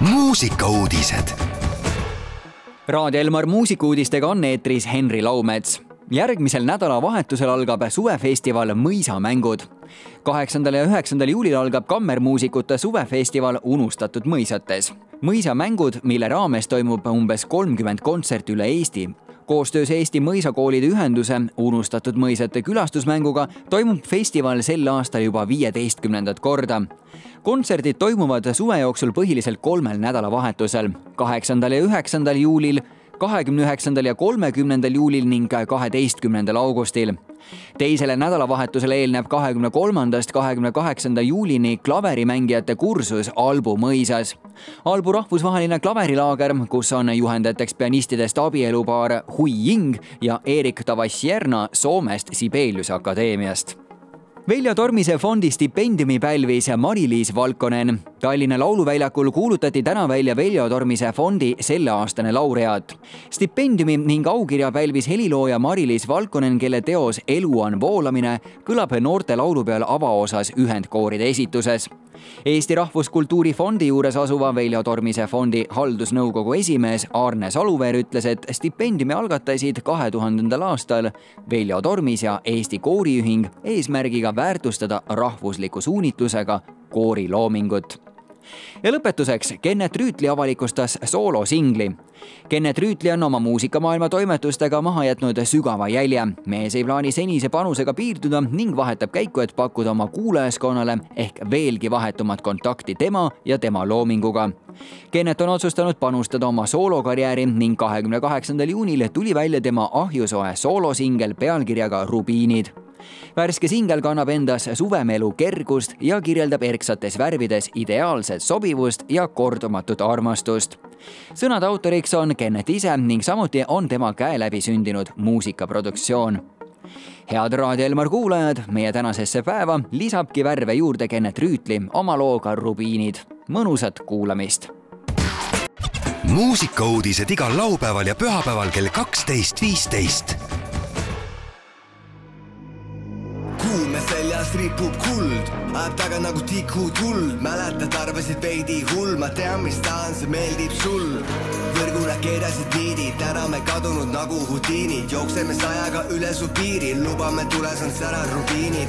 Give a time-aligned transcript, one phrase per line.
[0.00, 1.28] muusikauudised.
[2.88, 5.82] Raadio Elmar muusikuudistega on eetris Henri Laumets.
[6.10, 9.66] järgmisel nädalavahetusel algab suvefestival Mõisamängud.
[10.22, 14.94] kaheksandal ja üheksandal juulil algab kammermuusikute suvefestival Unustatud mõisates.
[15.22, 19.10] mõisamängud, mille raames toimub umbes kolmkümmend kontserti üle Eesti,
[19.48, 26.82] koostöös Eesti Mõisakoolide Ühenduse Unustatud mõisate külastusmänguga toimub festival sel aastal juba viieteistkümnendat korda.
[27.42, 32.80] kontserdid toimuvad suve jooksul põhiliselt kolmel nädalavahetusel, kaheksandal ja üheksandal juulil
[33.18, 37.14] kahekümne üheksandal ja kolmekümnendal juulil ning kaheteistkümnendal augustil.
[37.78, 44.36] teisele nädalavahetusele eelneb kahekümne kolmandast kahekümne kaheksanda juulini klaverimängijate kursus Albu mõisas.
[44.84, 52.92] Albu rahvusvaheline klaverilaager, kus on juhendajateks pianistidest abielupaar Hui Ying ja Erik Tavassierna Soomest Sibeliuse
[52.92, 53.87] akadeemiast
[54.48, 58.00] Veljo Tormise fondi stipendiumi pälvis Mari-Liis Valkonen.
[58.20, 62.98] Tallinna Lauluväljakul kuulutati täna välja Veljo Tormise fondi selleaastane laureaat.
[63.30, 69.84] stipendiumi ning aukirja pälvis helilooja Mari-Liis Valkonen, kelle teos Elu on voolamine kõlab noorte laulupeol
[69.86, 71.90] avaosas ühendkooride esituses
[72.44, 79.14] Eesti Rahvuskultuuri Fondi juures asuva Veljo Tormise fondi haldusnõukogu esimees Arne Saluveer ütles, et stipendiumi
[79.14, 81.10] algatasid kahe tuhandendal aastal
[81.50, 86.60] Veljo Tormis ja Eesti Kooriühing eesmärgiga väärtustada rahvusliku suunitlusega
[86.90, 88.07] kooriloomingut
[88.82, 91.90] ja lõpetuseks, Kennet Rüütli avalikustas soolosingli.
[92.48, 96.26] Kennet Rüütli on oma muusikamaailma toimetustega maha jätnud sügava jälje.
[96.46, 101.90] mees ei plaani senise panusega piirduda ning vahetab käiku, et pakkuda oma kuulajaskonnale ehk veelgi
[101.90, 104.50] vahetumat kontakti tema ja tema loominguga.
[105.10, 111.34] Kennet on otsustanud panustada oma soolokarjääri ning kahekümne kaheksandal juunil tuli välja tema ahjusoe soolosingel
[111.34, 112.87] pealkirjaga Rubiinid
[113.36, 120.78] värske singel kannab endas suvemelu kergust ja kirjeldab erksates värvides ideaalset sobivust ja kordumatut armastust.
[121.34, 126.40] sõnade autoriks on Kennet ise ning samuti on tema käe läbi sündinud muusikaproduktsioon
[127.30, 133.14] head Raadio Elmar kuulajad, meie tänasesse päeva lisabki värve juurde Kennet Rüütli oma looga Rubiinid.
[133.48, 134.68] mõnusat kuulamist
[136.28, 140.36] muusikauudised igal laupäeval ja pühapäeval kell kaksteist, viisteist
[144.48, 150.14] seljas ripub kuld, ajab taga nagu tikutuld, mäletad, arvasid veidi hull, ma tean, mis tahan,
[150.14, 151.22] see meeldib sul.
[151.78, 158.22] võrguna keerasid niidid, täname kadunud nagu Houdinid, jookseme sajaga üle su piiri, lubame tulesand ära
[158.32, 158.88] rubiinid.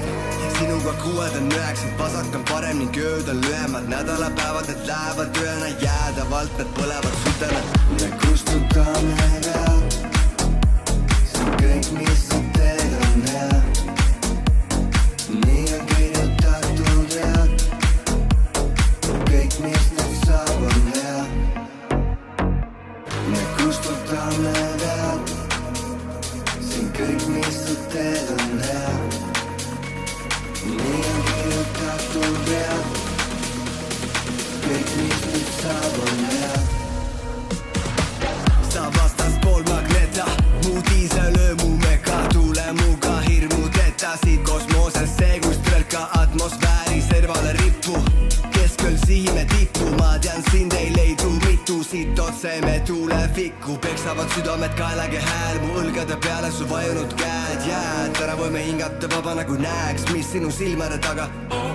[0.60, 5.74] sinuga kuued on üheksad, vasak on parem ning ööd on lühemad, nädalapäevad need lähevad ööna
[5.86, 7.62] jäädavalt, need põlevad südame.
[8.00, 9.29] me kustutame
[24.80, 25.26] down
[26.70, 28.89] Think I miss the dead on
[53.50, 57.66] tulevikku peksavad südamed kaelage hääl, mu õlgade peale su vajunud käed.
[57.68, 61.69] Jääd, täna võime hingata vaba nagu näeks, mis sinu silmade taga me